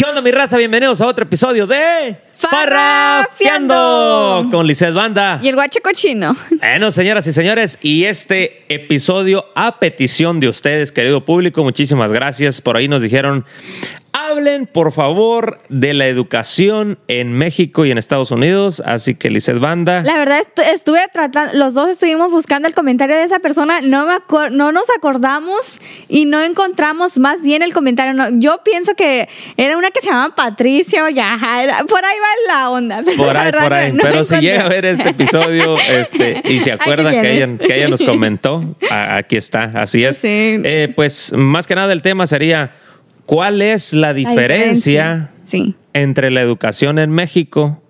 [0.00, 0.56] ¿Qué onda, mi raza?
[0.56, 4.48] Bienvenidos a otro episodio de Farrafiando.
[4.50, 5.38] con Lizeth Banda.
[5.42, 6.34] Y el guache cochino.
[6.58, 12.62] Bueno, señoras y señores, y este episodio a petición de ustedes, querido público, muchísimas gracias.
[12.62, 13.44] Por ahí nos dijeron,
[14.12, 18.82] hablen por favor de la educación en México y en Estados Unidos.
[18.84, 20.02] Así que Lizeth Banda.
[20.04, 24.06] La verdad, estu- estuve tratando, los dos estuvimos buscando el comentario de esa persona, no,
[24.06, 24.14] me
[24.50, 25.78] no nos acordamos
[26.08, 28.12] y no encontramos más bien el comentario.
[28.14, 32.16] No, yo pienso que era una que se llama Patricia o ya, era- por ahí
[32.18, 33.02] va la onda.
[33.04, 33.92] pero Por ahí, verdad por ahí.
[33.92, 37.76] no Pero si llega a ver este episodio este, y se acuerda que ella, que
[37.76, 40.16] ella nos comentó, a- aquí está, así es.
[40.18, 40.28] Sí.
[40.64, 42.72] Eh, pues más que nada el tema sería,
[43.30, 45.76] ¿cuál es la La diferencia, Sí.
[45.92, 47.80] entre la educación en México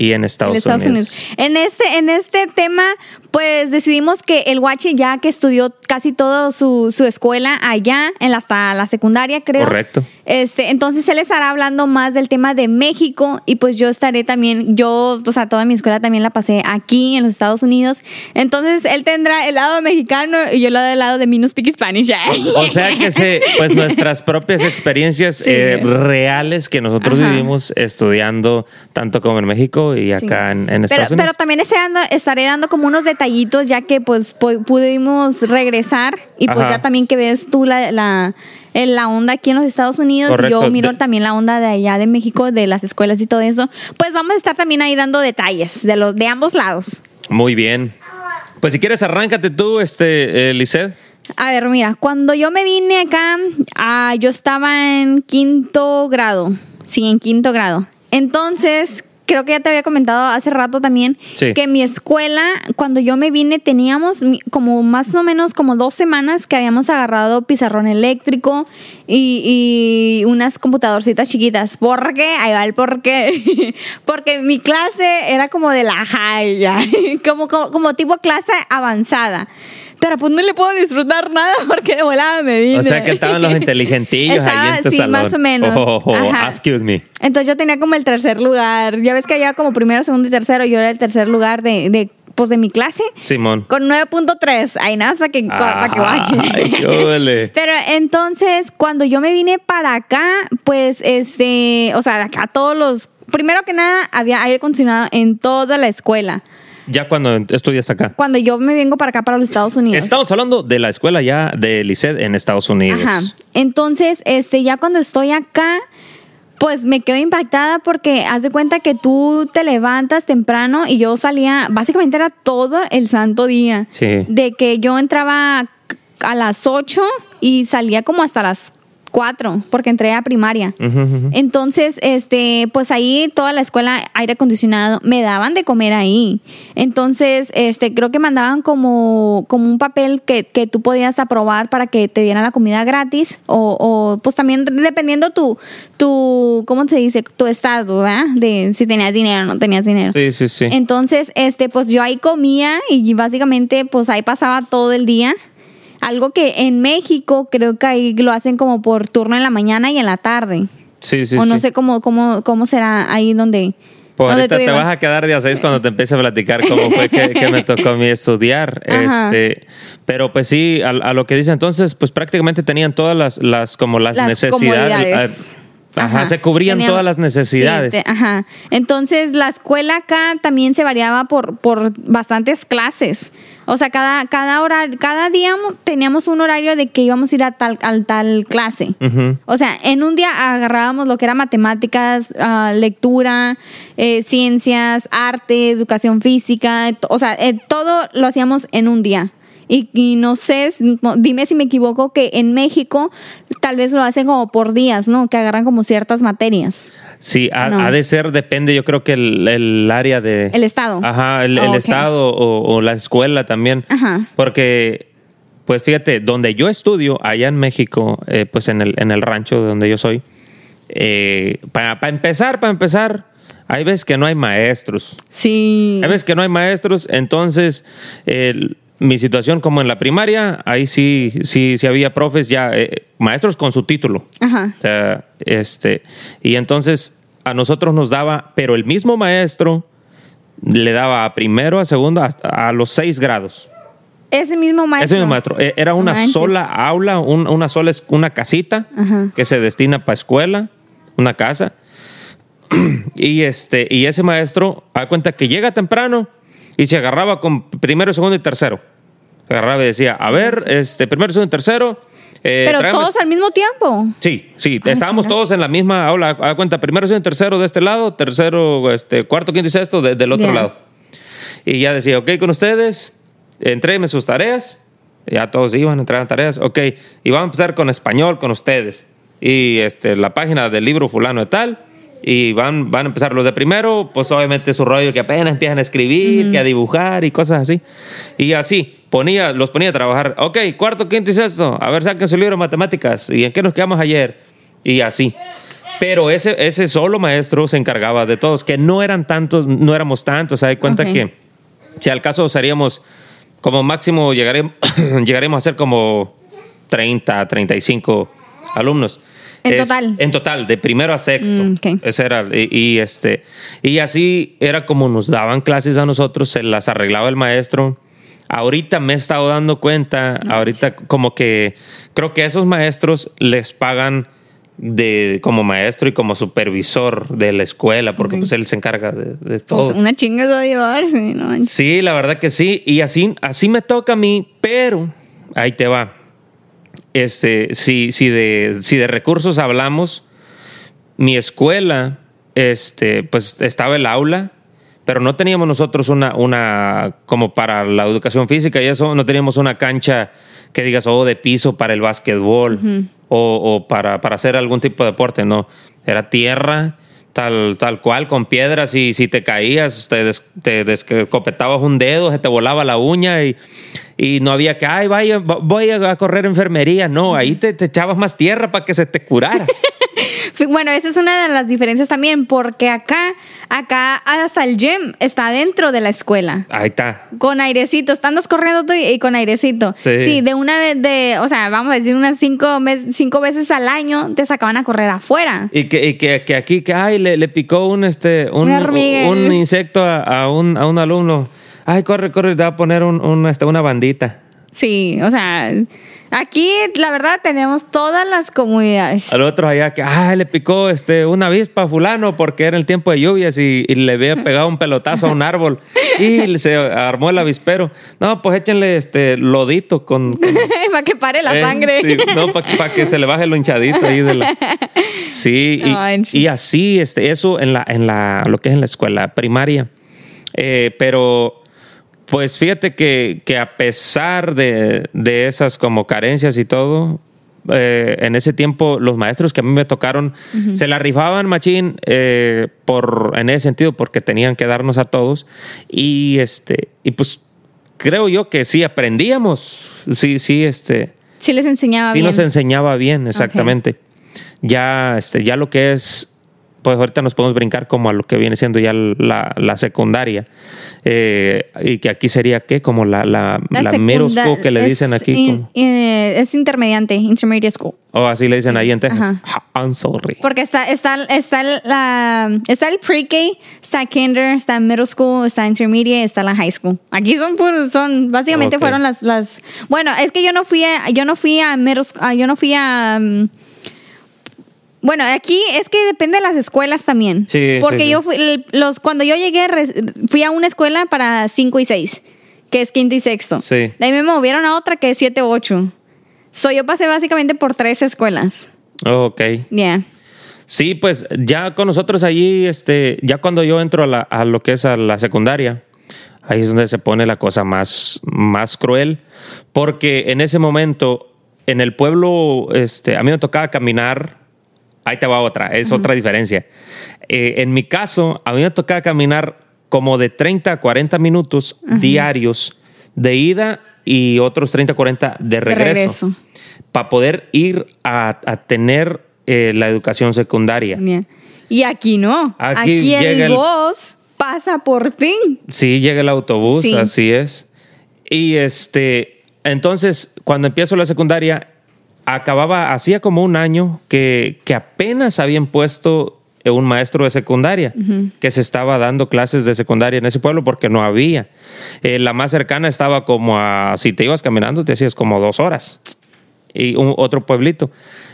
[0.00, 1.18] y en Estados, en Estados Unidos?
[1.18, 1.34] Unidos.
[1.36, 2.84] En este, en este tema,
[3.30, 8.30] pues decidimos que el guache ya que estudió casi toda su, su escuela allá, en
[8.30, 9.64] la, hasta la secundaria, creo.
[9.64, 10.02] Correcto.
[10.24, 14.74] Este, entonces él estará hablando más del tema de México y pues yo estaré también,
[14.74, 18.00] yo, o sea, toda mi escuela también la pasé aquí en los Estados Unidos.
[18.32, 21.46] Entonces él tendrá el lado mexicano y yo el lado del lado de me no
[21.46, 22.10] speak Spanish.
[22.56, 25.44] O sea que se, pues nuestras propias experiencias Sí.
[25.50, 27.30] eh, reales que nosotros Ajá.
[27.30, 31.36] vivimos estudiando tanto como en México y acá en, en Pero, Estados pero Unidos.
[31.36, 36.46] también estaré dando, estaré dando como unos detallitos ya que pues pu- pudimos regresar y
[36.46, 36.70] pues Ajá.
[36.70, 38.34] ya también que ves tú la, la,
[38.74, 40.60] eh, la onda aquí en los Estados Unidos Correcto.
[40.60, 43.26] y yo miro De- también la onda de allá de México, de las escuelas y
[43.26, 43.68] todo eso,
[43.98, 47.02] pues vamos a estar también ahí dando detalles de los de ambos lados.
[47.28, 47.92] Muy bien.
[48.60, 50.94] Pues si quieres, arráncate tú, este, eh, Lisset.
[51.36, 53.36] A ver, mira, cuando yo me vine acá,
[53.76, 56.52] ah, yo estaba en quinto grado.
[56.86, 57.86] Sí, en quinto grado.
[58.10, 61.54] Entonces, creo que ya te había comentado hace rato también Sí.
[61.54, 62.42] que mi escuela,
[62.74, 67.42] cuando yo me vine, teníamos como más o menos como dos semanas que habíamos agarrado
[67.42, 68.66] pizarrón eléctrico
[69.06, 69.42] y,
[70.20, 71.76] y unas computadorcitas chiquitas.
[71.76, 72.28] ¿Por qué?
[72.40, 73.72] Ahí va el por qué.
[74.04, 79.46] Porque mi clase era como de la high, como, como, como tipo clase avanzada.
[80.00, 82.78] Pero pues no le puedo disfrutar nada porque de volada me vine.
[82.78, 85.10] O sea que estaban los inteligentillos Estaba, ahí en tu sí, salón.
[85.12, 85.76] más o menos.
[85.76, 87.02] Oh, oh, oh, excuse me.
[87.20, 89.00] Entonces yo tenía como el tercer lugar.
[89.00, 90.64] Ya ves que había como primero, segundo y tercero.
[90.64, 93.02] Yo era el tercer lugar de, de, pues, de mi clase.
[93.22, 93.66] Simón.
[93.68, 94.78] Con 9.3.
[94.80, 96.40] Ahí nada para que, para que guachen.
[96.54, 97.48] Ay, qué ole.
[97.54, 100.26] Pero entonces, cuando yo me vine para acá,
[100.64, 105.76] pues, este, o sea, acá todos los, primero que nada, había aire acondicionado en toda
[105.76, 106.42] la escuela.
[106.90, 108.12] Ya cuando estudias acá.
[108.16, 110.02] Cuando yo me vengo para acá, para los Estados Unidos.
[110.02, 113.00] Estamos hablando de la escuela ya de Lisset en Estados Unidos.
[113.02, 113.22] Ajá.
[113.54, 115.78] Entonces, este, ya cuando estoy acá,
[116.58, 121.16] pues me quedo impactada porque haz de cuenta que tú te levantas temprano y yo
[121.16, 123.86] salía, básicamente era todo el santo día.
[123.92, 124.26] Sí.
[124.28, 125.70] De que yo entraba
[126.20, 127.02] a las 8
[127.40, 128.72] y salía como hasta las
[129.10, 130.74] 4, porque entré a primaria.
[131.32, 136.40] Entonces, este, pues ahí toda la escuela aire acondicionado, me daban de comer ahí.
[136.74, 141.86] Entonces, este, creo que mandaban como, como un papel que, que tú podías aprobar para
[141.86, 143.38] que te dieran la comida gratis.
[143.46, 145.58] O, o pues también dependiendo tu,
[145.96, 147.22] tu, ¿cómo se dice?
[147.22, 148.26] Tu estado, ¿verdad?
[148.34, 150.12] De si tenías dinero o no tenías dinero.
[150.12, 150.66] Sí, sí, sí.
[150.70, 155.34] Entonces, este, pues yo ahí comía y básicamente, pues ahí pasaba todo el día.
[156.00, 159.90] Algo que en México creo que ahí lo hacen como por turno en la mañana
[159.90, 160.66] y en la tarde.
[161.00, 161.60] Sí, sí, o no sí.
[161.60, 163.74] sé cómo, cómo, cómo será ahí donde.
[164.16, 166.90] Pues ahorita te vas a quedar de a seis cuando te empiece a platicar cómo
[166.90, 168.82] fue que, que me tocó a mí estudiar.
[168.88, 169.26] Ajá.
[169.26, 169.66] Este,
[170.04, 173.78] pero pues sí, a, a lo que dice entonces, pues prácticamente tenían todas las, las
[173.78, 175.58] como las, Las necesidades.
[175.96, 177.92] Ajá, se cubrían todas las necesidades.
[177.94, 178.46] Sí, te- ajá.
[178.70, 183.32] Entonces, la escuela acá también se variaba por, por bastantes clases.
[183.66, 187.34] O sea, cada, cada horario, cada día mo- teníamos un horario de que íbamos a
[187.34, 188.94] ir a tal, al tal clase.
[189.46, 193.58] O sea, en un día agarrábamos lo que era matemáticas, ah, lectura,
[193.96, 199.30] eh, ciencias, arte, educación física, o sea, eh, todo lo hacíamos en un día.
[199.72, 200.68] Y, y no sé,
[201.18, 203.12] dime si me equivoco, que en México
[203.60, 205.28] tal vez lo hacen como por días, ¿no?
[205.28, 206.90] Que agarran como ciertas materias.
[207.20, 207.78] Sí, ha, No.
[207.78, 210.48] ha de ser, depende, yo creo que el, el área de...
[210.52, 211.00] El estado.
[211.04, 213.84] Ajá, el, Oh, el estado o, o la escuela también.
[213.88, 214.26] Ajá.
[214.34, 215.12] Porque,
[215.66, 219.62] pues fíjate, donde yo estudio, allá en México, eh, pues en el, en el rancho
[219.62, 220.20] de donde yo soy,
[221.70, 223.26] para empezar, para empezar,
[223.68, 225.16] hay veces que no hay maestros.
[225.28, 226.00] Sí.
[226.02, 227.84] Hay veces que no hay maestros, entonces
[229.00, 233.56] mi situación como en la primaria, ahí sí, sí, sí había profes ya, eh, maestros
[233.56, 234.26] con su título.
[234.40, 234.74] Ajá.
[234.78, 236.02] O sea, este,
[236.42, 239.86] y entonces a nosotros nos daba, pero el mismo maestro
[240.62, 243.70] le daba a primero, a segundo, hasta a los seis grados.
[244.30, 245.06] Ese mismo maestro.
[245.06, 245.58] Ese mismo maestro.
[245.58, 246.32] Eh, Era una manches.
[246.32, 249.32] sola aula, un- una sola una casita Ajá.
[249.34, 250.68] que se destina para escuela,
[251.16, 251.72] una casa.
[253.16, 256.28] y, este, y ese maestro, da cuenta que llega temprano
[256.82, 258.80] y se agarraba con primero, segundo y tercero.
[259.48, 262.00] Se agarraba y decía, a ver, este, primero, segundo y tercero.
[262.42, 264.06] eh, Pero todos al mismo tiempo.
[264.20, 265.34] Sí, sí, Ah, estábamos chinga.
[265.36, 266.30] todos en la misma aula.
[266.40, 270.00] A cuenta, primero, segundo y tercero de este lado, tercero, este, cuarto, quinto y sexto
[270.00, 270.74] de- del otro lado.
[271.64, 273.12] Y ya decía, ok, con ustedes,
[273.60, 274.82] entréguenme sus tareas.
[275.26, 276.56] Ya todos iban, entregaban tareas.
[276.58, 276.78] Ok,
[277.22, 279.06] y vamos a empezar con español con ustedes.
[279.40, 281.78] Y este, la página del libro fulano de tal.
[282.22, 285.78] Y van, van a empezar los de primero, pues obviamente su rollo que apenas empiezan
[285.78, 287.80] a escribir, que a dibujar y cosas así.
[288.36, 290.34] Y así, ponía, los ponía a trabajar.
[290.38, 291.78] Ok, cuarto, quinto y sexto.
[291.80, 293.30] A ver, saquen su libro de matemáticas.
[293.30, 294.38] ¿Y en qué nos quedamos ayer?
[294.84, 295.34] Y así.
[295.98, 300.24] Pero ese, ese solo maestro se encargaba de todos, que no eran tantos, no éramos
[300.24, 300.60] tantos.
[300.60, 301.12] Da cuenta Ok.
[301.12, 301.34] que
[302.00, 303.02] si al caso seríamos
[303.60, 304.72] como máximo llegaremos,
[305.24, 306.34] llegaremos a ser como
[306.88, 308.28] 30, 35
[308.74, 309.20] alumnos.
[309.62, 310.14] En total.
[310.18, 311.52] En total, de primero a sexto.
[311.52, 312.00] Mm, ok.
[312.02, 313.44] Ese era, y, y este,
[313.82, 317.98] y así era como nos daban clases a nosotros, se las arreglaba el maestro.
[318.48, 321.76] Ahorita me he estado dando cuenta, ahorita como que
[322.14, 324.26] creo que esos maestros les pagan
[324.76, 329.34] de como maestro y como supervisor de la escuela, porque pues él se encarga de,
[329.38, 329.88] de todo.
[329.88, 331.04] Pues una chinga a llevar.
[331.06, 331.64] sí, no.
[331.64, 332.82] Sí, la verdad que sí.
[332.86, 335.12] Y así, así me toca a mí, pero
[335.54, 336.16] ahí te va.
[337.12, 340.24] Este, si, si, de, si de recursos hablamos,
[341.16, 342.18] mi escuela,
[342.54, 344.52] este, pues estaba el aula,
[345.04, 349.56] pero no teníamos nosotros una, una, como para la educación física y eso, no teníamos
[349.56, 350.30] una cancha
[350.72, 355.02] que digas, oh, de piso para el básquetbol o, o para, para hacer algún tipo
[355.04, 355.66] de deporte, no.
[356.06, 356.96] Era tierra,
[357.32, 362.30] tal, tal cual, con piedras y si te caías, te, des- te descopetabas un dedo,
[362.30, 363.56] se te volaba la uña y,
[364.22, 367.08] y no había que, ay, vaya, voy a correr enfermería.
[367.08, 369.66] No, ahí te, te echabas más tierra para que se te curara.
[370.68, 373.32] Bueno, esa es una de las diferencias también, porque acá,
[373.70, 376.66] acá hasta el gym está dentro de la escuela.
[376.68, 377.28] Ahí está.
[377.38, 379.94] Con airecito, estás corriendo tú y con airecito.
[379.94, 380.42] Sí.
[380.42, 383.88] de una vez, de, o sea, vamos a decir unas cinco, mes- cinco veces al
[383.88, 385.70] año te sacaban a correr afuera.
[385.72, 389.52] Y que, y que, que aquí, que ay, le, le picó un, este, un, un
[389.52, 391.48] insecto a, a un, a un alumno.
[391.92, 394.38] Ay, corre, corre, te va a poner un, un, este, una bandita.
[394.72, 395.72] Sí, o sea,
[396.30, 399.32] aquí la verdad tenemos todas las comunidades.
[399.32, 402.86] Al otro allá que, ay, le picó este, una avispa a fulano porque era el
[402.86, 405.80] tiempo de lluvias y, y le había pegado un pelotazo a un árbol
[406.20, 407.90] y se armó el avispero.
[408.20, 410.34] No, pues échenle este lodito con...
[410.34, 410.54] con-
[410.92, 412.00] Para que pare la Eh, sangre.
[412.02, 414.56] sí, no, para que se le baje lo hinchadito ahí de la.
[415.26, 418.80] Sí, y, No y así, este, eso en la, en la, lo que es en
[418.80, 419.88] la escuela primaria.
[420.54, 421.59] Eh, pero,
[422.30, 427.20] pues fíjate que, que a pesar de, de esas como carencias y todo,
[427.70, 430.32] eh, en ese tiempo los maestros que a mí me tocaron
[430.74, 435.46] se la rifaban machín eh, por en ese sentido porque tenían que darnos a todos
[435.86, 437.42] y este y pues
[437.98, 442.26] creo yo que sí aprendíamos sí sí este Sí les enseñaba sí bien.
[442.26, 443.96] nos enseñaba bien, exactamente.
[444.60, 446.36] Ya, este, ya lo que es,
[446.82, 450.46] pues ahorita nos podemos brincar como a lo que viene siendo ya la, la secundaria.
[451.04, 455.12] Eh, y que aquí sería qué, como la, la, la, middle school que le dicen
[455.14, 455.32] aquí.
[455.32, 457.94] in- eh, es intermediante, intermediate school.
[458.12, 459.36] o así le dicen ahí en Texas.
[459.42, 459.64] Ajá.
[459.74, 460.36] I'm sorry.
[460.42, 463.36] Porque está, está, está, la, está el pre-K,
[463.80, 466.98] está kinder, está middle school, está intermediate, está la high school.
[467.10, 471.08] Aquí son puros, son, básicamente fueron las, las, bueno, es que yo no fui a,
[471.10, 473.48] yo no fui a middle ah, yo no fui a, mm,
[475.02, 477.46] bueno, aquí es que depende de las escuelas también.
[477.48, 478.10] Sí, Porque sí, sí.
[478.10, 479.66] yo fui, los, cuando yo llegué,
[480.28, 482.22] fui a una escuela para 5 y 6,
[482.70, 483.60] que es quinto y sexto.
[483.60, 483.92] Sí.
[483.98, 485.92] De ahí me movieron a otra que es 7 o 8.
[486.50, 488.70] So, yo pasé básicamente por tres escuelas.
[489.06, 489.40] Ok.
[489.70, 490.02] Yeah.
[490.66, 494.62] Sí, pues ya con nosotros allí, este, ya cuando yo entro a, la- a lo
[494.62, 495.82] que es a la secundaria,
[496.42, 499.18] ahí es donde se pone la cosa más, más cruel,
[499.72, 501.32] porque en ese momento,
[501.66, 504.38] en el pueblo, este, a mí me tocaba caminar,
[505.04, 506.66] ahí te va otra, es otra diferencia.
[507.28, 511.78] Eh, en mi caso, a mí me tocaba caminar como de 30 a 40 minutos
[512.00, 512.78] diarios
[513.14, 515.84] de ida y otros 30 a 40 de regreso.
[516.26, 516.34] regreso.
[516.92, 520.96] Para poder ir a, a tener eh, la educación secundaria.
[520.98, 521.22] Yeah.
[521.68, 522.54] Y aquí no.
[522.58, 525.34] Aquí Aquí, el llega el- bus pasa por ti.
[525.68, 526.94] Sí, llega el autobús, Sí.
[526.96, 527.68] así es.
[528.28, 531.68] Y este, entonces, cuando empiezo la secundaria,
[532.26, 537.94] acababa, hacía como un año que, que apenas habían puesto un maestro de secundaria
[538.38, 541.48] que se estaba dando clases de secundaria en ese pueblo porque no había.
[542.02, 545.58] Eh, la más cercana estaba como a, si te ibas caminando, te hacías como dos
[545.58, 546.00] horas.
[546.74, 547.90] Y un- otro pueblito.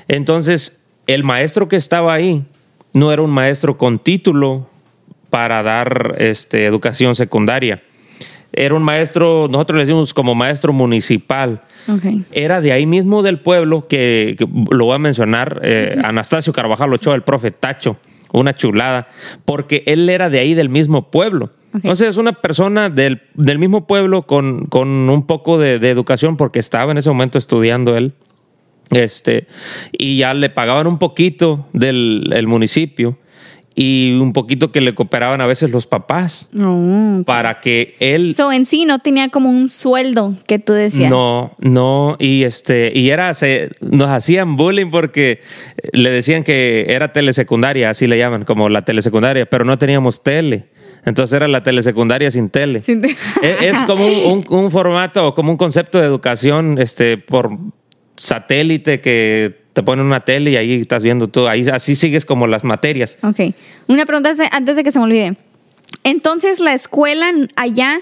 [0.09, 2.45] Entonces, el maestro que estaba ahí,
[2.93, 4.69] no era un maestro con título
[5.31, 7.83] para dar este, educación secundaria.
[8.53, 11.62] Era un maestro, nosotros le decimos como maestro municipal.
[12.33, 16.93] Era de ahí mismo del pueblo que, que lo voy a mencionar, eh, Anastasio Carvajal
[16.93, 17.97] Ochoa, el profe Tacho,
[18.33, 19.09] una chulada,
[19.45, 21.50] porque él era de ahí del mismo pueblo.
[21.75, 26.38] Entonces es una persona del, del mismo pueblo con, con un poco de, de educación
[26.38, 28.15] porque estaba en ese momento estudiando él.
[28.91, 29.47] Este,
[29.93, 33.19] y ya le pagaban un poquito del el municipio
[33.78, 38.50] y un poquito que le cooperaban a veces los papás Oh, para que él So,
[38.50, 41.11] en sí no tenía como un sueldo que tú decías.
[41.11, 45.40] no, no, y este, y era, se, nos hacían bullying porque
[45.92, 50.68] le decían que era telesecundaria, así le llaman, como la telesecundaria, pero no teníamos tele.
[51.04, 52.80] Entonces era la telesecundaria sin tele.
[52.83, 53.11] Sin te-
[53.42, 57.50] Es, es como un, un- un formato, como un concepto de educación este, por
[58.16, 61.50] satélite que te ponen una tele y ahí estás viendo todo.
[61.50, 63.18] Ahí así sigues como las materias.
[63.23, 63.54] Ok.
[63.88, 65.37] Una pregunta antes de- que se me olvide.
[66.02, 68.00] Entonces, la escuela allá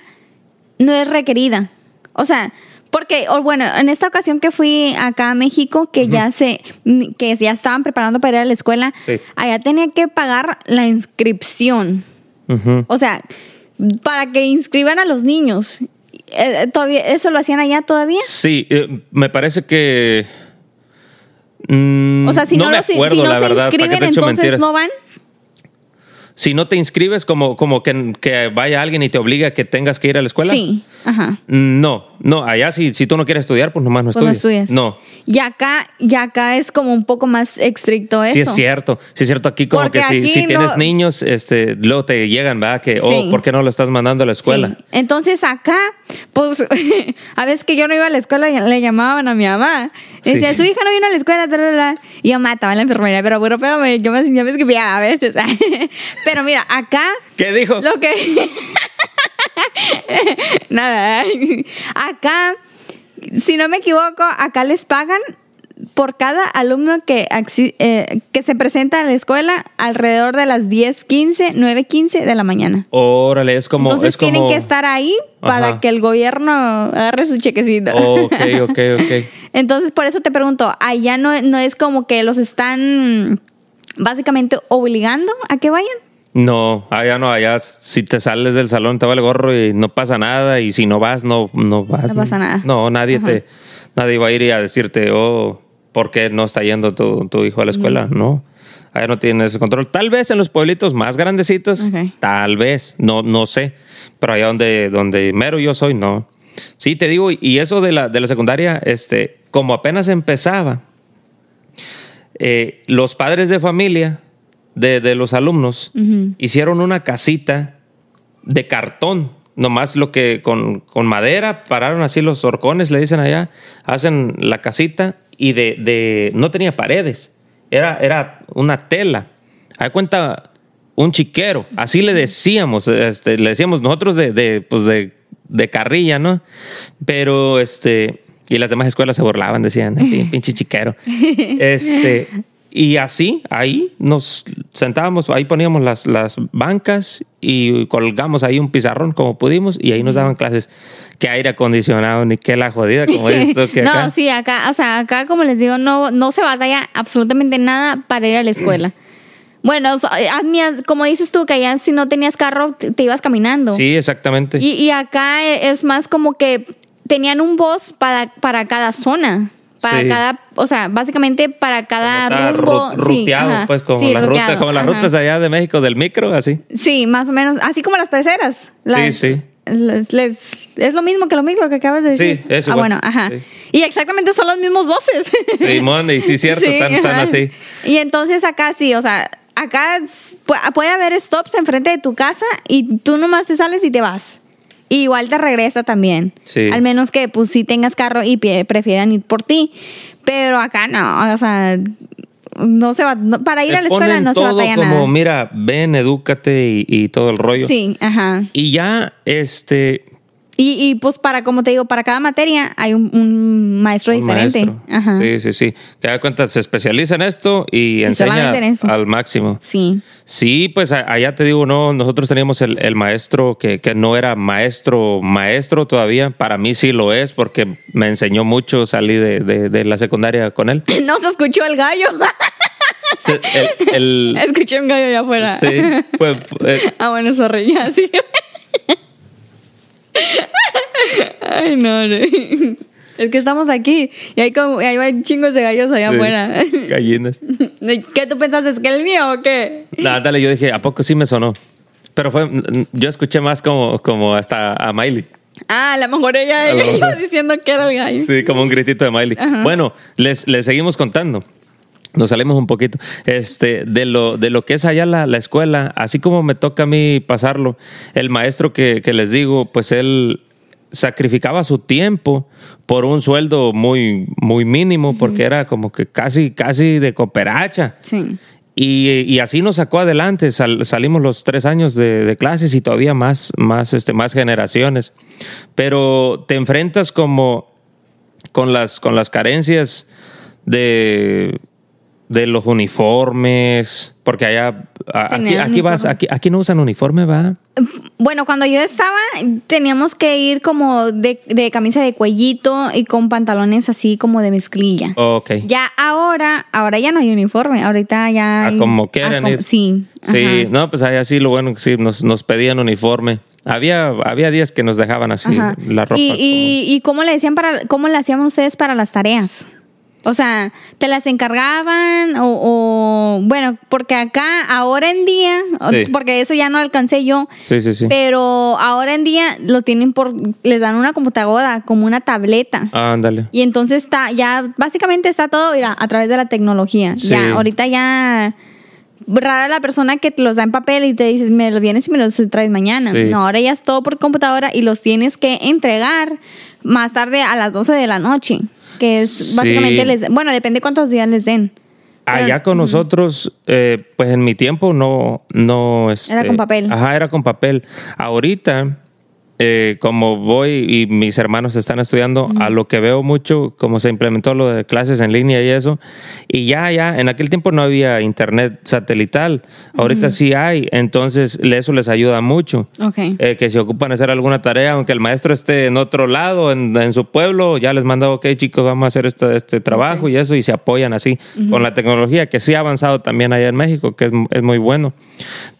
[0.78, 1.72] no es requerida.
[2.12, 2.52] O sea,
[2.92, 6.60] porque, o bueno, en esta ocasión que fui acá a México, que ya se,
[7.18, 9.18] que ya estaban preparando para ir a la escuela, Sí.
[9.34, 12.04] allá tenía que pagar la inscripción.
[12.86, 13.20] O sea,
[14.04, 15.80] para que inscriban a los niños.
[16.28, 18.20] Eh, todavía, ¿Eso lo hacían allá todavía?
[18.24, 20.24] Sí, eh, me parece que.
[21.68, 24.36] Mm, O sea, si no, me los- si no se verdad, ¿para qué inscriben, entonces
[24.38, 24.60] mentiras?
[24.60, 24.90] no van.
[26.36, 29.64] Si no te inscribes, como, como que, que vaya alguien y te obliga a que
[29.64, 30.50] tengas que ir a la escuela.
[30.52, 31.38] Sí, ajá.
[31.46, 34.68] No, no, allá si, si tú no quieres estudiar, pues nomás no Pues no estudias.
[34.70, 38.34] No, Y acá, y acá es como un poco más estricto eso.
[38.34, 39.48] sí es cierto, sí es cierto.
[39.48, 42.82] Aquí como Porque que si, aquí si no- tienes niños, este, luego te llegan, ¿verdad?
[42.82, 43.00] Que, Sí.
[43.26, 44.70] oh, ¿por qué no lo estás mandando a la escuela?
[44.76, 44.84] Sí.
[44.90, 45.78] Entonces acá,
[46.32, 46.66] pues,
[47.36, 49.92] a veces que yo no iba a la escuela, le llamaban a mi mamá.
[50.24, 50.56] Decía, Sí.
[50.56, 51.94] su hija no vino a la escuela, tal, tal, tal".
[52.22, 54.96] y yo mataba en la enfermería, pero bueno, pero me, yo me, yo me escribía
[54.96, 55.34] a veces.
[56.24, 57.80] pero mira, acá, ¿Qué dijo?
[57.80, 58.14] lo que...
[60.68, 61.24] Nada,
[61.94, 62.56] acá,
[63.32, 65.20] si no me equivoco, acá les pagan
[65.94, 67.26] por cada alumno que,
[67.78, 72.34] eh, que se presenta a la escuela alrededor de las 10, 15, 9, 15 de
[72.34, 72.86] la mañana.
[72.90, 73.90] Órale, es como.
[73.90, 74.30] Entonces es como...
[74.30, 75.80] tienen que estar ahí para Ajá.
[75.80, 77.92] que el gobierno agarre su chequecito.
[77.94, 79.24] Ok, ok, ok.
[79.52, 83.40] Entonces, por eso te pregunto, allá no, no es como que los están
[83.96, 86.03] básicamente obligando a que vayan.
[86.34, 89.94] No, allá no, allá si te sales del salón te va el gorro y no
[89.94, 92.08] pasa nada y si no vas, no, no vas.
[92.08, 92.60] No pasa nada.
[92.64, 93.26] No, nadie Ajá.
[93.26, 93.44] te,
[93.94, 95.62] nadie va a ir y a decirte, oh,
[95.92, 98.08] ¿por qué no está yendo tu, tu hijo a la escuela?
[98.10, 98.42] No,
[98.92, 99.86] allá no tienes ese control.
[99.86, 101.88] Tal vez en los pueblitos más grandecitos,
[102.18, 103.74] tal vez, no, no sé,
[104.18, 106.28] pero allá donde, donde mero yo soy, no.
[106.78, 110.82] Sí, te digo, y eso de la, de la secundaria, este, como apenas empezaba,
[112.40, 114.18] eh, los padres de familia
[114.74, 115.92] de, de los alumnos
[116.38, 117.78] hicieron una casita
[118.42, 119.32] de cartón.
[119.56, 123.50] Nomás lo que con, con madera pararon así los horcones, le dicen allá,
[123.84, 127.36] hacen la casita y de, de no tenía paredes,
[127.70, 129.28] era, era una tela.
[129.78, 130.50] Hay cuenta
[130.96, 135.12] un chiquero, así le decíamos, este, le decíamos nosotros de, de, pues de,
[135.48, 136.40] de carrilla, ¿no?
[137.04, 140.96] Pero este, y las demás escuelas se burlaban, decían, "Pin- pinche chiquero.
[141.60, 142.28] Este,
[142.76, 149.12] y así, ahí nos sentábamos, ahí poníamos las, las bancas y colgamos ahí un pizarrón
[149.12, 150.68] como pudimos y ahí nos daban clases.
[151.20, 154.98] Que aire acondicionado, ni que la jodida, como tú, que no, sí, acá, o sea,
[154.98, 158.90] acá como les digo, no, no se batalla absolutamente nada para ir a la escuela.
[159.62, 163.74] Bueno, sea, ah, como dices tú, que allá si no tenías carro, te, ibas caminando.
[163.74, 164.58] Sí, exactamente.
[164.60, 166.66] Y, y acá e- es más como que
[167.06, 169.52] tenían un bus para, para cada zona.
[169.84, 170.08] Para Sí.
[170.08, 172.90] cada, o sea, básicamente para cada rumbo.
[172.92, 173.66] ru- sí, ruteado, ajá.
[173.66, 176.60] pues, como, Sí, las ruteado, rutas, como las rutas allá de México del micro, así.
[176.74, 177.58] Sí, más o menos.
[177.62, 178.72] Así como las peceras.
[178.84, 179.42] Las- sí.
[179.66, 182.44] les- les- es lo mismo que lo mismo que acabas de Sí, decir.
[182.50, 182.78] es Ah, igual.
[182.90, 183.30] bueno, ajá.
[183.30, 183.42] Sí.
[183.72, 185.30] Y exactamente son los mismos voces.
[185.58, 187.50] Simón, y sí, cierto, Sí, tan, tan así.
[187.84, 190.00] Y entonces acá sí, o sea, acá
[190.74, 194.40] puede haber stops enfrente de tu casa y tú nomás te sales y te vas.
[194.94, 196.32] Y igual te regresa también.
[196.44, 196.70] Sí.
[196.72, 199.72] Al menos que pues sí tengas carro y pie- prefieran ir por ti.
[200.24, 201.78] Pero acá no, o sea,
[202.64, 205.06] no se va, no- para ir Te a la escuela no se batalla como, nada.
[205.08, 207.66] mira, ven, edúcate y, y todo el rollo.
[207.66, 208.44] Sí, ajá.
[208.52, 210.04] Y ya, este,
[210.56, 214.20] Y, y pues para, como te digo, para cada materia hay un, un maestro un
[214.20, 214.64] diferente.
[214.66, 214.82] maestro.
[214.88, 215.18] Ajá.
[215.18, 215.74] Sí, sí, sí.
[216.00, 219.58] Que da cuenta, se especializa en esto y, enseña solamente en al máximo.
[219.60, 220.00] Sí.
[220.24, 224.16] Sí, pues a- allá te digo, no, nosotros teníamos el, el maestro que, que no
[224.16, 226.30] era maestro, maestro todavía.
[226.30, 230.50] Para mí sí lo es porque me enseñó mucho, salí de, de- de la secundaria
[230.52, 230.82] con él.
[231.04, 232.06] No se escuchó el gallo.
[233.18, 233.40] Se-
[233.92, 235.58] el- el- Escuché un gallo allá afuera.
[235.58, 235.66] sí,
[236.16, 236.38] fue-
[236.98, 238.10] Ah, bueno, sorry, ya, sí.
[241.40, 242.16] Ay, no, no.
[243.16, 246.64] Es que estamos aquí y hay como, y hay chingos de gallos allá sí, afuera.
[246.88, 247.40] gallinas.
[248.14, 248.70] ¿Qué tú pensaste?
[248.70, 249.86] ¿Es que el mío o qué?
[249.98, 251.52] No, dale, yo dije, ¿a poco sí me sonó?
[252.14, 252.48] Pero fue,
[252.92, 255.26] yo escuché más como, como hasta a Miley.
[255.68, 258.24] Ah, a lo mejor ella, ella iba diciendo que era el gallo.
[258.24, 259.36] Sí, como un gritito de Miley.
[259.62, 261.44] Bueno, les, les seguimos contando.
[262.14, 262.98] Nos salimos un poquito.
[263.26, 266.84] Este, de lo, de lo que es allá la, la escuela, así como me toca
[266.84, 267.76] a mí pasarlo,
[268.14, 270.42] el maestro que, que les digo, pues él
[270.92, 272.48] sacrificaba su tiempo
[272.86, 277.96] por un sueldo muy, muy mínimo, porque era como que casi, casi de cooperacha.
[278.00, 278.36] Sí.
[278.76, 280.52] Y, y así nos sacó adelante.
[280.52, 285.12] Sal- salimos los tres años de, de clases y todavía más, más, este, más generaciones.
[285.74, 287.72] Pero te enfrentas como
[288.52, 290.08] con las, con las carencias
[290.66, 291.58] de,
[292.34, 294.10] de los uniformes.
[294.24, 297.54] Porque allá, aquí, aquí vas, aquí, aquí no usan uniforme, va.
[298.16, 299.16] Bueno, cuando yo estaba,
[299.66, 304.50] teníamos que ir como de, de camisa de cuellito y con pantalones así como de
[304.50, 305.12] mezclilla.
[305.16, 305.50] Ok.
[305.66, 309.62] Ya ahora, ahora ya no hay uniforme, ahorita ya A hay- como quieran ir.
[309.62, 310.04] Sí.
[310.22, 310.68] Sí, ajá.
[310.70, 313.40] no, pues allá sí, lo bueno que sí, nos, nos pedían uniforme.
[313.66, 315.74] Había, había días que nos dejaban así Ajá.
[315.86, 316.18] la ropa.
[316.18, 319.66] ¿Y, como- y, y cómo le decían para, cómo le hacían ustedes para las tareas?
[320.24, 326.04] O sea, ¿te las encargaban o, o- bueno, porque acá ahora en día, Sí.
[326.12, 328.06] porque eso ya no alcancé yo, Sí, sí, sí.
[328.08, 328.40] pero
[328.78, 332.88] ahora en día lo tienen por, les dan una computadora, como una tableta.
[332.92, 333.48] Ándale.
[333.52, 337.14] Y entonces está, ya básicamente está todo mira, a través de la tecnología.
[337.18, 337.28] Sí.
[337.28, 338.54] Ya, ahorita ya
[339.26, 342.08] rara la persona que te los da en papel y te dices, me los vienes
[342.08, 343.12] y me los traes mañana.
[343.12, 343.24] Sí.
[343.30, 346.38] No, ahora ya es todo por computadora y los tienes que entregar
[346.82, 348.60] más tarde a las 12 de la noche.
[348.98, 349.56] Que es Sí.
[349.56, 351.72] básicamente, les, bueno, depende cuántos días les den.
[352.26, 356.10] Allá con nosotros, eh, pues en mi tiempo no, no.
[356.10, 356.90] este, Era con papel.
[356.90, 357.82] Ajá, era con papel.
[358.16, 358.96] Ahorita,
[359.58, 364.08] eh, como voy y mis hermanos están estudiando, a lo que veo mucho, como se
[364.08, 366.00] implementó lo de clases en línea y eso,
[366.48, 369.62] y ya, ya, en aquel tiempo no había internet satelital,
[369.96, 372.88] ahorita sí hay, entonces eso les ayuda mucho.
[373.00, 373.18] Ok.
[373.38, 376.96] Eh, que se ocupan hacer alguna tarea, aunque el maestro esté en otro lado, en,
[376.96, 380.30] en su pueblo, ya les manda, ok chicos, vamos a hacer este, este trabajo Ok.
[380.30, 381.38] y eso, y se apoyan así
[381.70, 384.78] con la tecnología, que sí ha avanzado también allá en México, que es, es muy
[384.78, 385.12] bueno.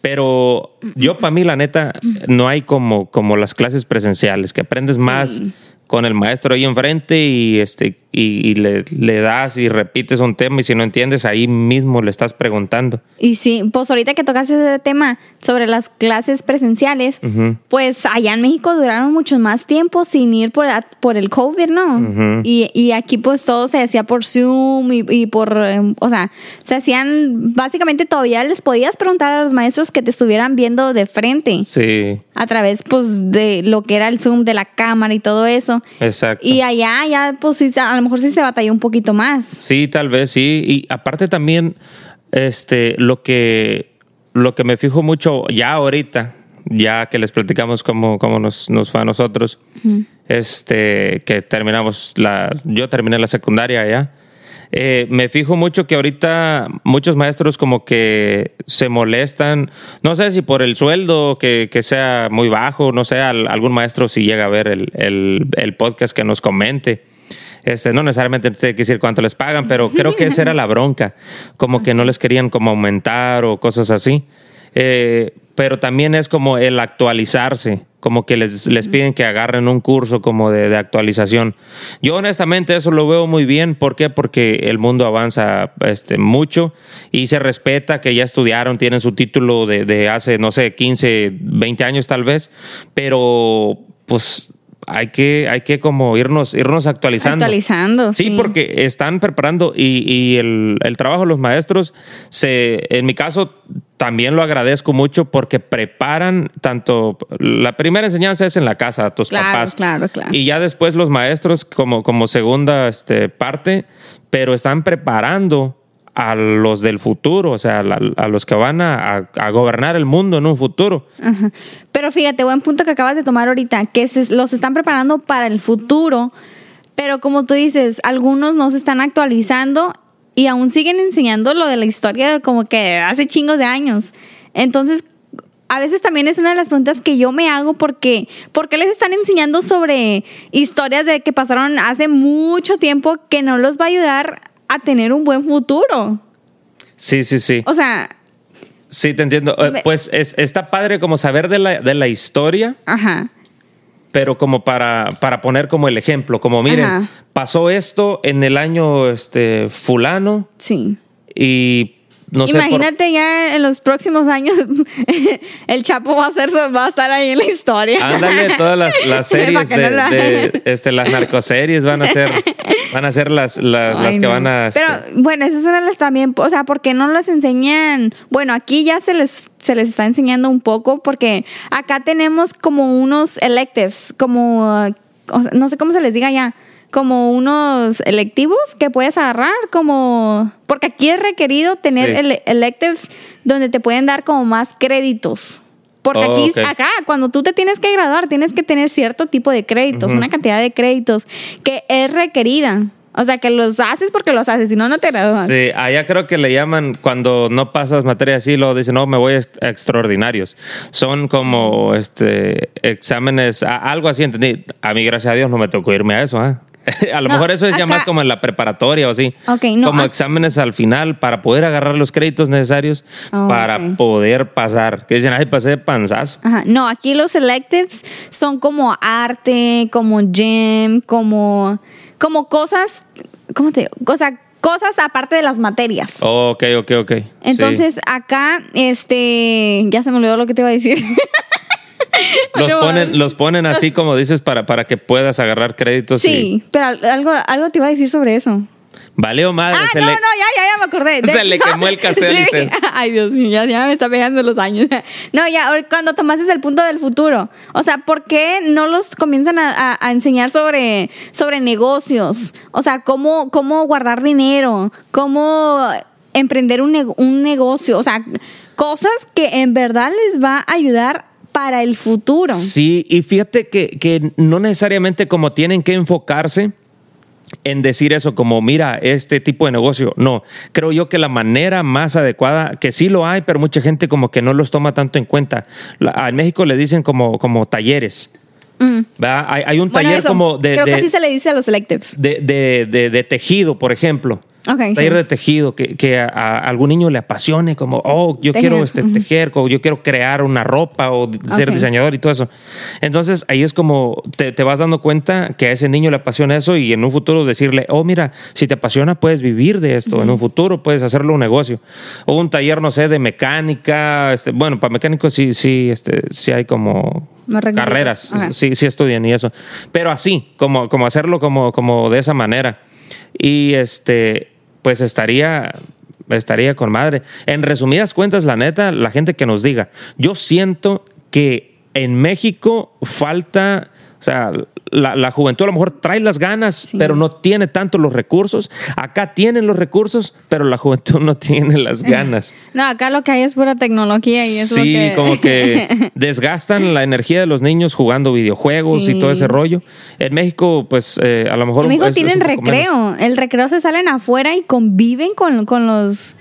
[0.01, 1.93] Pero yo, para mí, la neta,
[2.27, 5.41] no hay como, como las clases presenciales, que aprendes más
[5.87, 10.35] con el maestro ahí enfrente y, este, y, y le, le das y repites un
[10.35, 13.01] tema y si no entiendes, ahí mismo le estás preguntando.
[13.19, 17.19] Y sí, pues ahorita que tocas ese tema sobre las clases presenciales,
[17.67, 20.65] pues allá en México duraron mucho más tiempo sin ir por,
[20.99, 22.41] por el COVID, ¿no?
[22.43, 26.31] Y, y aquí pues todo se hacía por Zoom y, y por, eh, o sea,
[26.63, 31.05] se hacían, básicamente todavía les podías preguntar a los maestros que te estuvieran viendo de
[31.05, 35.19] frente Sí, a través pues de lo que era el Zoom de la cámara y
[35.19, 35.74] todo eso.
[35.99, 36.45] Exacto.
[36.45, 39.45] Y allá ya pues sí, a lo mejor sí se batalló un poquito más.
[39.45, 40.63] Sí, tal vez sí.
[40.65, 41.75] Y aparte también,
[42.31, 43.97] este, lo que,
[44.33, 46.35] lo que me fijo mucho ya ahorita,
[46.65, 49.59] ya que les platicamos cómo, cómo nos, nos fue a nosotros,
[50.27, 54.11] este, que terminamos la, yo terminé la secundaria ya.
[54.71, 59.71] Eh, me fijo mucho que ahorita muchos maestros como que se molestan,
[60.03, 63.71] no sé si por el sueldo que, que sea muy bajo, no sé, al- algún
[63.71, 67.03] maestro si llega a ver el, el- el podcast que nos comente.
[67.63, 70.67] Este, no necesariamente tiene que decir cuánto les pagan, pero creo que esa era la
[70.67, 71.15] bronca,
[71.57, 74.23] como que no les querían como aumentar o cosas así.
[74.75, 79.79] Eh, pero también es como el actualizarse, como que les, les piden que agarren un
[79.79, 81.55] curso como de, de actualización.
[82.01, 84.09] Yo honestamente eso lo veo muy bien, ¿por qué?
[84.09, 86.73] Porque el mundo avanza este, mucho
[87.11, 91.31] y se respeta que ya estudiaron, tienen su título de, de hace, no sé, 15,
[91.39, 92.51] 20 años tal vez,
[92.93, 94.53] pero pues
[94.87, 97.45] hay que, hay que como irnos, irnos actualizando.
[97.45, 98.13] Actualizando.
[98.13, 101.93] Sí, porque están preparando y, y el, el trabajo de los maestros,
[102.29, 103.53] se, en mi caso,
[103.97, 109.15] también lo agradezco mucho porque preparan tanto, la primera enseñanza es en la casa, a
[109.15, 109.75] tus Claro, papás.
[109.75, 110.29] claro, claro.
[110.31, 113.85] Y ya después los maestros como, como segunda este, parte,
[114.29, 115.81] pero están preparando
[116.15, 120.45] a los del futuro, o sea, a los que van a, gobernar el mundo en
[120.45, 121.07] un futuro.
[121.91, 125.59] Pero fíjate, buen punto que acabas de tomar ahorita, que los están preparando para el
[125.59, 126.31] futuro,
[126.95, 129.93] pero como tú dices, algunos no se están actualizando
[130.35, 134.13] y aún siguen enseñando lo de la historia como que hace chingos de años.
[134.53, 135.03] Entonces,
[135.67, 138.77] a veces también es una de las preguntas que yo me hago porque ¿por qué
[138.77, 143.85] les están enseñando sobre historias de que pasaron hace mucho tiempo que no los va
[143.85, 146.19] a ayudar a tener un buen futuro?
[146.95, 147.63] Sí, sí, sí.
[147.65, 148.09] O sea,
[148.87, 149.55] Sí, te entiendo.
[149.57, 153.29] Eh, Me- Pues es- está padre como saber de la, de la historia, ajá.
[154.11, 157.09] pero como para, para poner como el ejemplo, como miren, Ajá.
[157.33, 160.97] pasó esto en el año este fulano Sí.
[161.33, 161.94] y
[162.35, 164.57] no sé por- Imagínate ya en los próximos años
[165.67, 168.05] el Chapo va a ser va a estar ahí en la historia.
[168.05, 168.93] Ándale, todas las,
[169.27, 172.29] series de, no este, las narcoseries van a ser,
[172.93, 174.29] van a ser las, las, que no.
[174.29, 174.67] van a.
[174.67, 178.13] este, Pero bueno, esas eran las también, o sea, porque no las enseñan.
[178.29, 183.01] Bueno, aquí ya se les se les está enseñando un poco porque acá tenemos como
[183.01, 184.93] unos electives, como
[185.31, 186.53] o sea, no sé cómo se les diga ya,
[186.91, 192.15] como unos electivos que puedes agarrar, como porque aquí es requerido tener Sí.
[192.17, 193.11] ele- electives
[193.43, 195.61] donde te pueden dar como más créditos.
[196.01, 196.65] Porque Oh, aquí, ok.
[196.67, 200.29] acá, cuando tú te tienes que graduar, tienes que tener cierto tipo de créditos, una
[200.29, 201.25] cantidad de créditos
[201.63, 202.83] que es requerida.
[203.17, 205.47] O sea, que los haces porque los haces, si no, no te gradúas.
[205.47, 209.15] Sí, allá creo que le llaman cuando no pasas materia así, lo dicen, no, me
[209.17, 210.57] voy a ex- a extraordinarios.
[210.91, 214.65] Son como este exámenes, algo así, entendí.
[214.81, 216.61] A mí, gracias a Dios, no me tocó irme a eso, ¿ah?
[217.13, 219.33] A lo No, mejor eso es ya acá- más como en la preparatoria o así.
[219.47, 223.95] Ok, no, como exámenes al final para poder agarrar los créditos necesarios Oh, para ok.
[223.97, 225.05] poder pasar.
[225.07, 226.39] Que dicen, ay, pasé de panzazo.
[226.43, 226.63] Ajá.
[226.65, 231.79] No, aquí los electives son como arte, como gym, como,
[232.17, 233.05] como cosas,
[233.53, 233.91] ¿cómo te digo?
[234.13, 236.17] O sea, cosas aparte de las materias.
[236.21, 237.11] Ok, ok, ok.
[237.17, 237.23] Sí.
[237.43, 240.97] Entonces, acá, este, ya se me olvidó lo que te iba a decir.
[242.55, 246.21] los ponen, los ponen así como dices para, para que puedas agarrar créditos.
[246.21, 248.61] Sí, pero al- algo, algo te iba a decir sobre eso.
[249.17, 249.77] O madre.
[249.79, 251.21] Ah, se no, le- no, ya, ya, ya me acordé.
[251.31, 252.69] Se le quemó el cassette, Sí.
[252.93, 254.87] Ay, Dios mío, ya, ya me está pegando los años.
[255.31, 257.49] No, ya, cuando tomaste el punto del futuro.
[257.73, 262.53] O sea, ¿por qué no los comienzan a, a- a enseñar sobre, sobre negocios?
[262.71, 265.87] O sea, cómo, cómo guardar dinero, cómo
[266.33, 267.97] emprender un, un negocio.
[267.97, 268.21] O sea,
[268.75, 271.25] cosas que en verdad les va a ayudar
[271.55, 272.53] para el futuro.
[272.53, 276.71] Sí, y fíjate que, que no necesariamente como tienen que enfocarse
[277.63, 280.13] en decir eso como, mira, este tipo de negocio.
[280.17, 284.07] No, creo yo que la manera más adecuada, que sí lo hay, pero mucha gente
[284.09, 285.65] como que no los toma tanto en cuenta.
[285.99, 288.29] En México le dicen como, como talleres.
[289.17, 289.45] ¿verdad?
[289.47, 289.91] Hay, hay un Mm.
[289.91, 292.21] Bueno, taller eso, como de, Creo que así se le dice a los electives.
[292.21, 294.41] de, de- de- de tejido, por ejemplo.
[294.67, 295.17] Ok, taller sí.
[295.17, 298.83] de tejido que, que a, a algún niño le apasione, como, oh, yo Tejer, quiero
[298.83, 299.13] este, ujú.
[299.13, 301.75] tejer, o yo quiero crear una ropa o ser Ok.
[301.75, 302.49] diseñador y todo eso.
[303.01, 306.55] Entonces ahí es como te, te vas dando cuenta que a ese niño le apasiona
[306.55, 310.21] eso y en un futuro decirle, oh, mira, si te apasiona puedes vivir de esto,
[310.23, 311.79] en un futuro puedes hacerlo un negocio.
[312.25, 316.51] O un taller, no sé, de mecánica, este, bueno, para mecánicos sí, sí, este, sí
[316.51, 317.27] hay como
[317.75, 318.53] carreras, Ajá.
[318.53, 319.51] sí, sí estudian y eso.
[319.91, 322.79] Pero así, como, como hacerlo como, como de esa manera.
[323.37, 324.54] Y este,
[324.85, 325.73] pues estaría,
[326.29, 327.23] estaría con madre.
[327.47, 332.95] En resumidas cuentas, la neta, la gente que nos diga, yo siento que en México
[333.01, 333.89] falta,
[334.25, 334.51] sea,
[334.91, 338.69] la, la juventud a lo mejor trae las ganas, pero no tiene tanto los recursos.
[338.97, 342.55] Acá tienen los recursos, pero la juventud no tiene las ganas.
[342.73, 345.13] No, acá lo que hay es pura tecnología y eso Sí, que...
[345.15, 349.11] como que desgastan la energía de los niños jugando videojuegos Sí.
[349.11, 349.81] y todo ese rollo.
[350.19, 351.83] En México, pues eh, a lo mejor.
[351.85, 353.15] En México es- es tienen recreo.
[353.19, 356.35] El recreo se salen afuera y conviven con, con los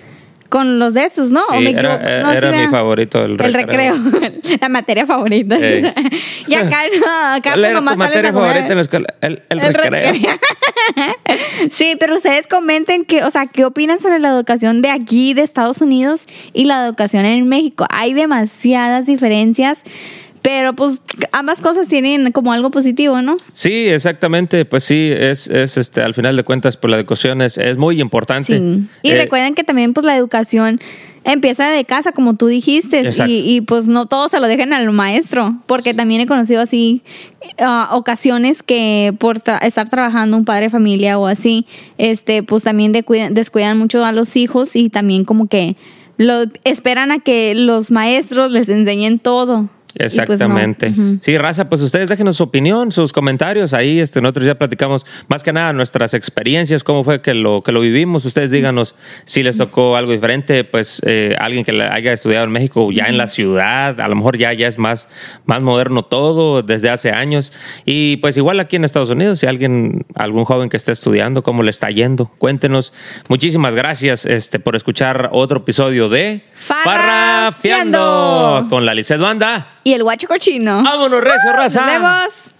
[0.55, 1.43] con los de estos, ¿no?
[1.49, 2.23] ¿O Sí, me era equivoco?
[2.23, 3.95] No, era sí, mi favorito, el El recreo.
[3.97, 5.57] recreo, la materia favorita.
[5.57, 5.83] Ey.
[6.47, 9.07] y acá no, acá ¿Cuál pues era tu materia favorita en la escuela?
[9.21, 10.13] El, el El recreo.
[10.13, 10.39] recreo.
[11.73, 15.43] sí, pero ustedes comenten que, o sea, ¿qué opinan sobre la educación de aquí, de
[15.43, 17.87] Estados Unidos, y la educación en México?
[17.91, 19.83] Hay demasiadas diferencias,
[20.45, 21.01] pero pues
[21.33, 23.35] ambas cosas tienen como algo positivo, ¿no?
[23.53, 24.67] Sí, exactamente.
[24.67, 27.99] Pues sí, es, es este, al final de cuentas, pues la educación es, es muy
[27.99, 28.59] importante.
[28.59, 28.85] Sí.
[29.03, 30.81] Y Eh, recuerden que también pues la educación
[31.25, 34.93] empieza de casa, como tú dijiste, y, y, pues no todos se lo dejen al
[34.93, 37.01] maestro, porque también he conocido así
[37.59, 41.65] ah, ocasiones que por tra- estar trabajando un padre de familia o así,
[41.97, 45.77] este, pues también descuidan, descuidan mucho a los hijos y también como que
[46.19, 49.71] lo esperan a que los maestros les enseñen todo.
[49.95, 50.23] Y, pues, no.
[50.25, 50.89] Exactamente.
[50.89, 51.19] Ujú.
[51.21, 53.75] Sí, raza, pues ustedes déjenos su opinión, sus comentarios.
[53.75, 57.73] Ahí este, nosotros ya platicamos más que nada nuestras experiencias, cómo fue que lo, que
[57.73, 58.25] lo vivimos.
[58.25, 62.91] Ustedes díganos si les tocó algo diferente, pues eh, alguien que haya estudiado en México,
[62.93, 65.09] ya en la ciudad, a lo mejor ya, ya es más,
[65.45, 67.53] más moderno todo desde hace años.
[67.85, 71.63] Y pues igual aquí en Estados Unidos, si alguien, algún joven que esté estudiando, cómo
[71.63, 72.93] le está yendo, cuéntenos.
[73.29, 78.67] Muchísimas gracias este, por escuchar otro episodio de Farrafiando.
[78.69, 79.79] con la Licet Banda.
[79.85, 80.83] Y el guacho cochino.
[80.83, 81.81] Vámonos, recio, raza.
[81.83, 82.54] Nos vemos.